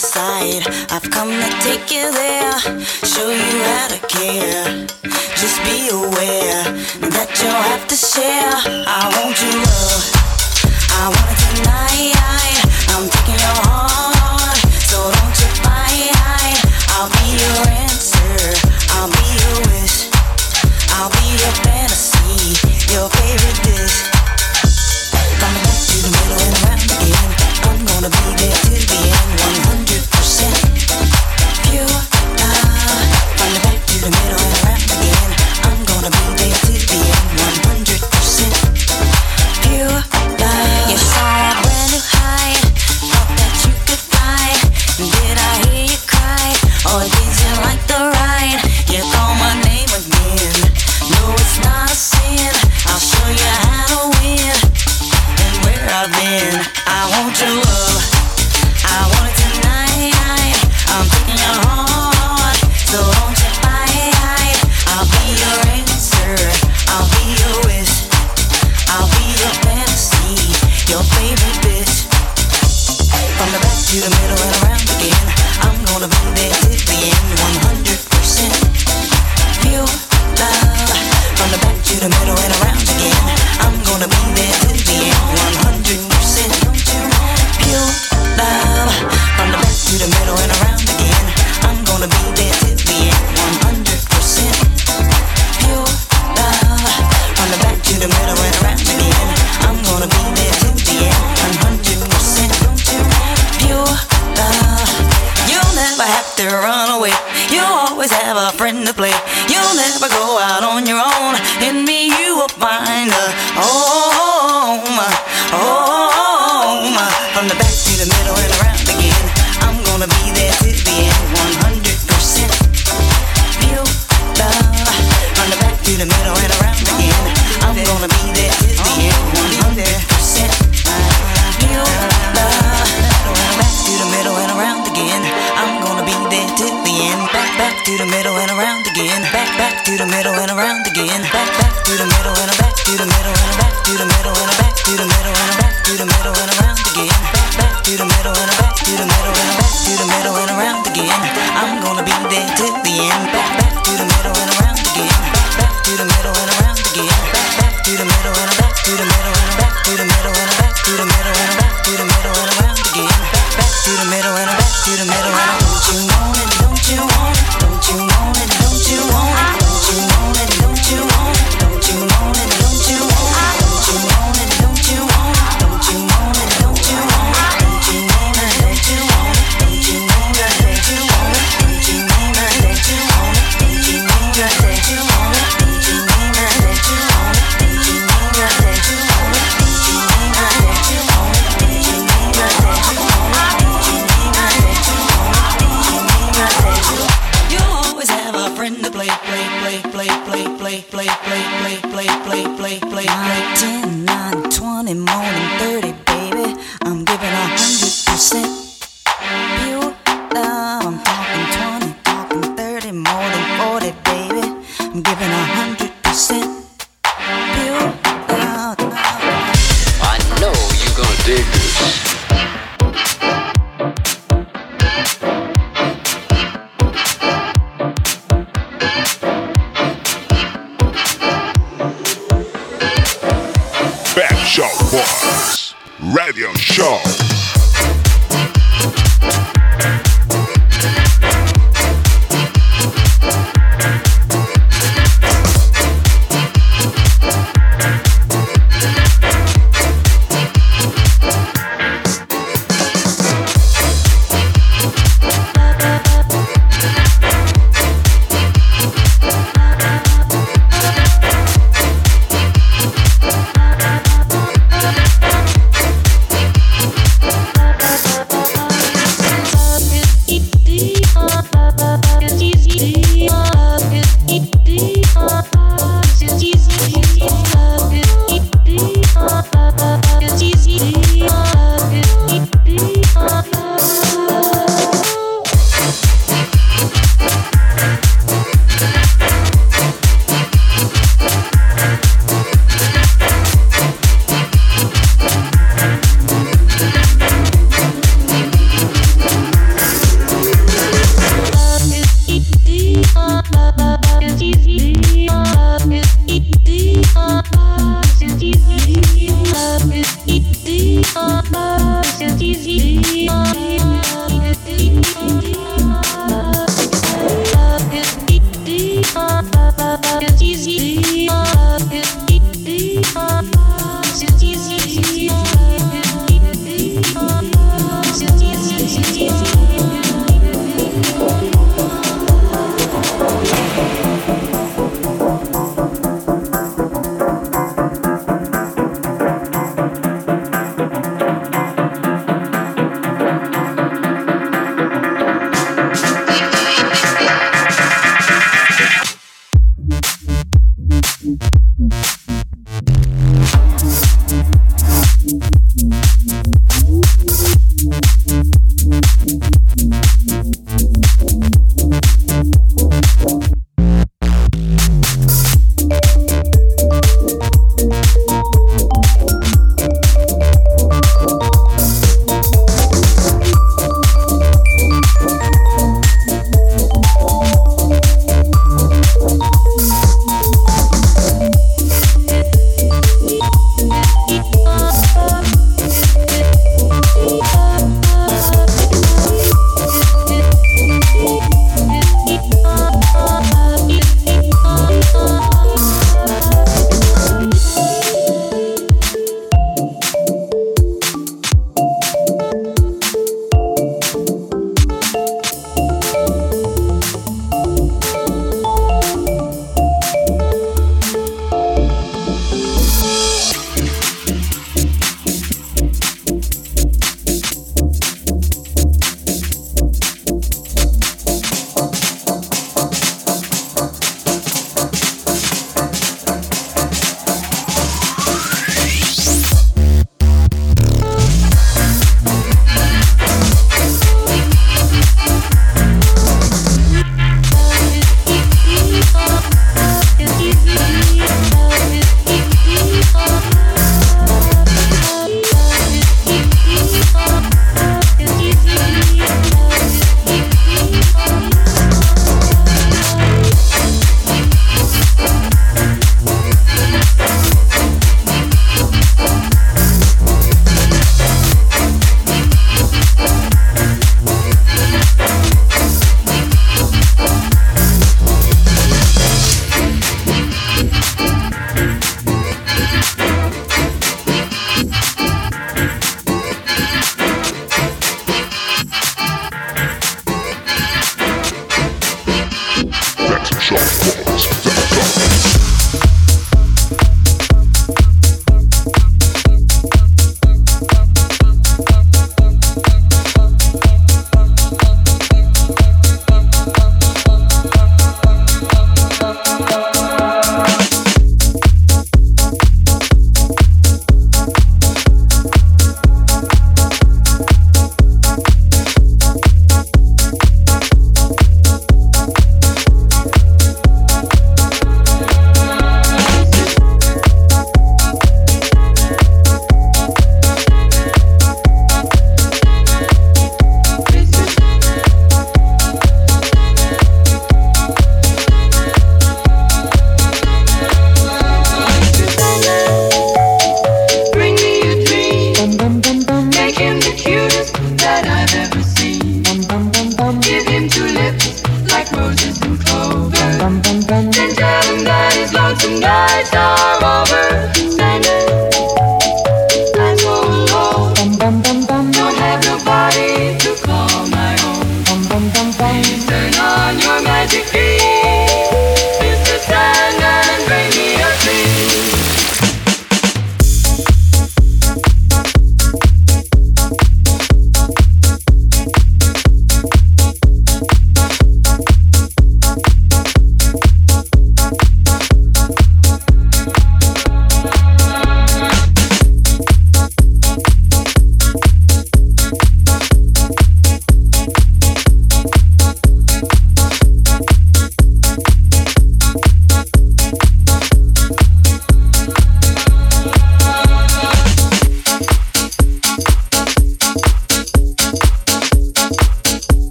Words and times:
side. 0.00 0.64
I've 0.90 1.10
come 1.10 1.28
to 1.28 1.50
take 1.60 1.92
you 1.92 2.10
there, 2.10 2.58
show 3.04 3.28
you 3.28 3.52
how 3.68 3.88
to 3.92 4.00
care. 4.08 4.86
Just 5.36 5.60
be 5.68 5.92
aware 5.92 6.64
that 7.12 7.28
you'll 7.36 7.64
have 7.68 7.84
to 7.88 7.96
share. 7.96 8.48
I 8.88 9.12
want 9.12 9.36
you 9.36 9.52
love, 9.60 10.04
I 10.96 11.04
want 11.12 11.28
it 11.28 11.40
tonight. 11.52 12.16
I'm 12.96 13.12
taking 13.12 13.40
your 13.44 13.60
heart, 13.68 14.56
so 14.88 15.12
don't 15.12 15.36
you 15.36 15.50
fight. 15.60 16.16
I'll 16.96 17.12
be 17.12 17.36
your 17.36 17.60
answer, 17.84 18.56
I'll 18.96 19.12
be 19.12 19.26
your 19.36 19.56
wish, 19.68 20.08
I'll 20.96 21.12
be 21.12 21.26
your 21.36 21.54
fantasy, 21.60 22.56
your 22.88 23.12
favorite 23.20 23.60
dish. 23.68 24.08
Coming 25.12 25.60
back 25.60 25.76
to 25.92 25.96
the 26.00 26.08
middle 26.08 26.40
and 26.40 26.56
round 26.64 26.88
again. 26.88 27.30
I'm 27.68 27.84
gonna 27.84 28.08
be. 28.08 28.39
10, 203.60 204.06
9, 204.06 204.50
20, 204.50 204.94
more 204.94 205.06
than 205.06 205.82
30, 205.82 205.92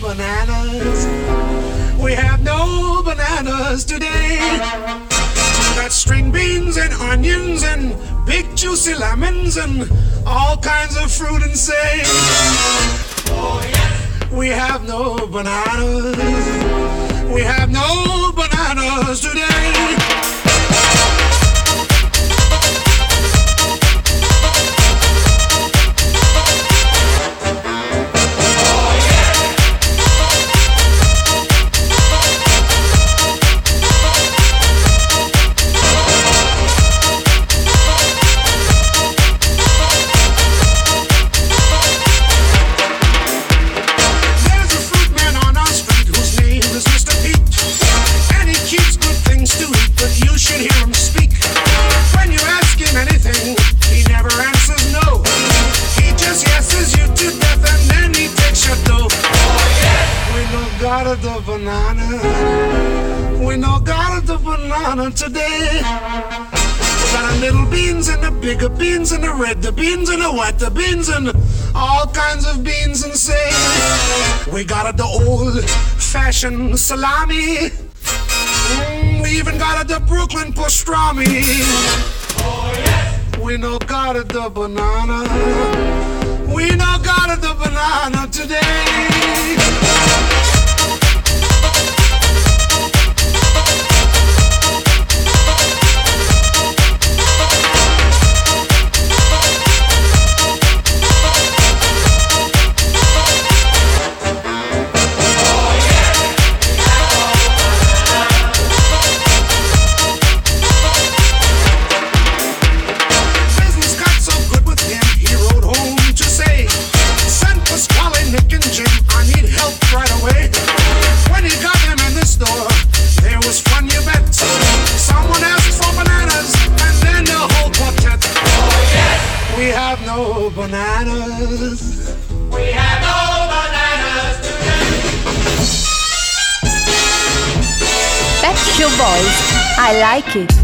bananas. 0.00 1.06
We 2.02 2.12
have 2.12 2.42
no 2.42 3.02
bananas 3.02 3.84
today. 3.84 4.38
Got 5.74 5.92
string 5.92 6.30
beans 6.30 6.76
and 6.76 6.92
onions 6.94 7.62
and 7.62 7.96
big 8.26 8.56
juicy 8.56 8.94
lemons 8.94 9.56
and 9.56 9.90
all 10.26 10.56
kinds 10.58 10.96
of 10.96 11.10
fruit 11.10 11.42
and 11.42 11.56
say. 11.56 12.02
Oh, 13.28 13.60
yes. 13.62 14.30
We 14.32 14.48
have 14.48 14.86
no 14.86 15.26
bananas. 15.26 16.16
We 17.32 17.42
have 17.42 17.70
no 17.70 18.32
bananas 18.32 19.20
today. 19.20 20.05
today. 65.10 65.68
We 65.76 67.06
got 67.12 67.32
a 67.32 67.36
little 67.40 67.66
beans 67.66 68.08
and 68.08 68.22
the 68.22 68.30
bigger 68.30 68.68
beans 68.68 69.12
and 69.12 69.22
the 69.22 69.32
red 69.34 69.62
the 69.62 69.72
beans 69.72 70.08
and 70.10 70.22
the 70.22 70.32
white 70.32 70.58
the 70.58 70.70
beans 70.70 71.08
and 71.08 71.30
all 71.74 72.06
kinds 72.06 72.46
of 72.46 72.64
beans 72.64 73.04
and 73.04 73.14
say 73.14 73.46
we 74.52 74.64
got 74.64 74.96
the 74.96 75.04
old 75.04 75.62
fashioned 75.68 76.78
salami. 76.78 77.70
Mm, 77.98 79.22
we 79.22 79.30
even 79.30 79.58
got 79.58 79.86
the 79.86 80.00
Brooklyn 80.00 80.52
pastrami. 80.52 81.26
Oh 82.38 82.72
yes. 82.76 83.38
We 83.38 83.56
no 83.58 83.78
got 83.78 84.14
the 84.28 84.50
banana. 84.50 85.22
We 86.54 86.70
no 86.70 86.98
got 87.04 87.40
the 87.40 87.54
banana 87.54 88.26
today. 88.32 89.85
Like 140.16 140.34
it. 140.34 140.55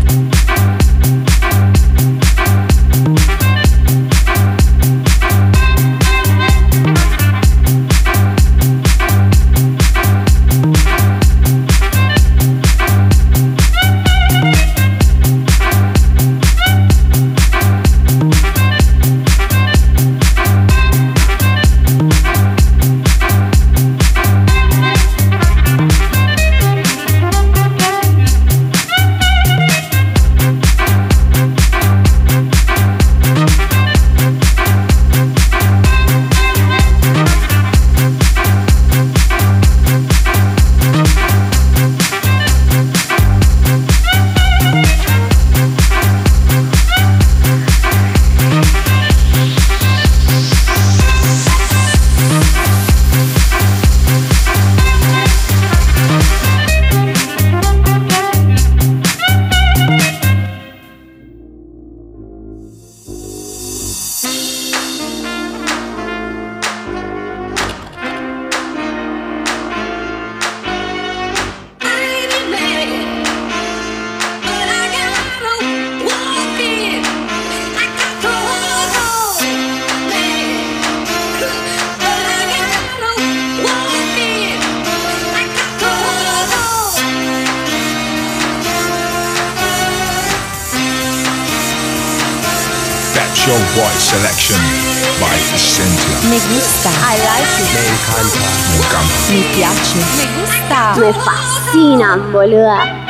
Show 93.43 93.59
Boy 93.75 93.91
Selection 93.99 94.61
by 95.19 95.35
Cynthia. 95.59 96.31
Me 96.31 96.39
gusta. 96.47 96.91
I 96.95 97.19
like 97.27 97.51
it. 97.59 97.75
Me 97.75 97.83
encanta. 97.91 98.39
Me 98.71 98.77
encanta. 98.79 99.19
Me 99.35 99.43
piace. 99.51 99.99
Me 100.15 100.27
gusta. 100.39 100.95
Me 101.01 101.13
fascina, 101.13 102.17
boluda. 102.31 103.02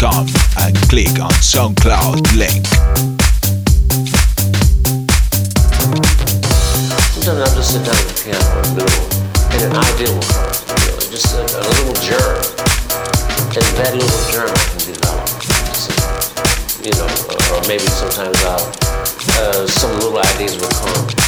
pepshowboys.com 0.00 0.26
and 0.58 0.76
click 0.88 1.20
on 1.20 1.30
SoundCloud 1.40 2.36
link. 2.36 2.66
Sometimes 7.12 7.40
I'll 7.40 7.54
just 7.54 7.72
sit 7.72 7.84
down 7.84 7.94
at 7.94 8.06
the 8.08 8.22
piano 8.24 8.56
in 8.56 8.62
the 8.62 8.80
middle, 8.80 9.04
and 9.52 9.62
an 9.62 9.76
idea 9.76 10.08
will 10.08 10.22
come. 10.22 10.48
You 10.80 11.10
just 11.10 11.34
a, 11.34 11.42
a 11.42 11.68
little 11.68 11.94
germ, 12.00 12.40
and 13.56 13.66
that 13.76 13.92
little 13.94 14.24
germ 14.32 14.50
I 14.50 14.64
can 14.68 14.80
develop. 14.88 15.28
So, 15.76 15.92
you 16.82 16.92
know, 16.96 17.08
or, 17.28 17.56
or 17.56 17.68
maybe 17.68 17.86
sometimes 17.86 18.42
I'll, 18.44 18.72
uh, 19.38 19.66
some 19.66 19.92
little 19.96 20.18
ideas 20.18 20.56
will 20.56 20.68
come. 20.68 21.19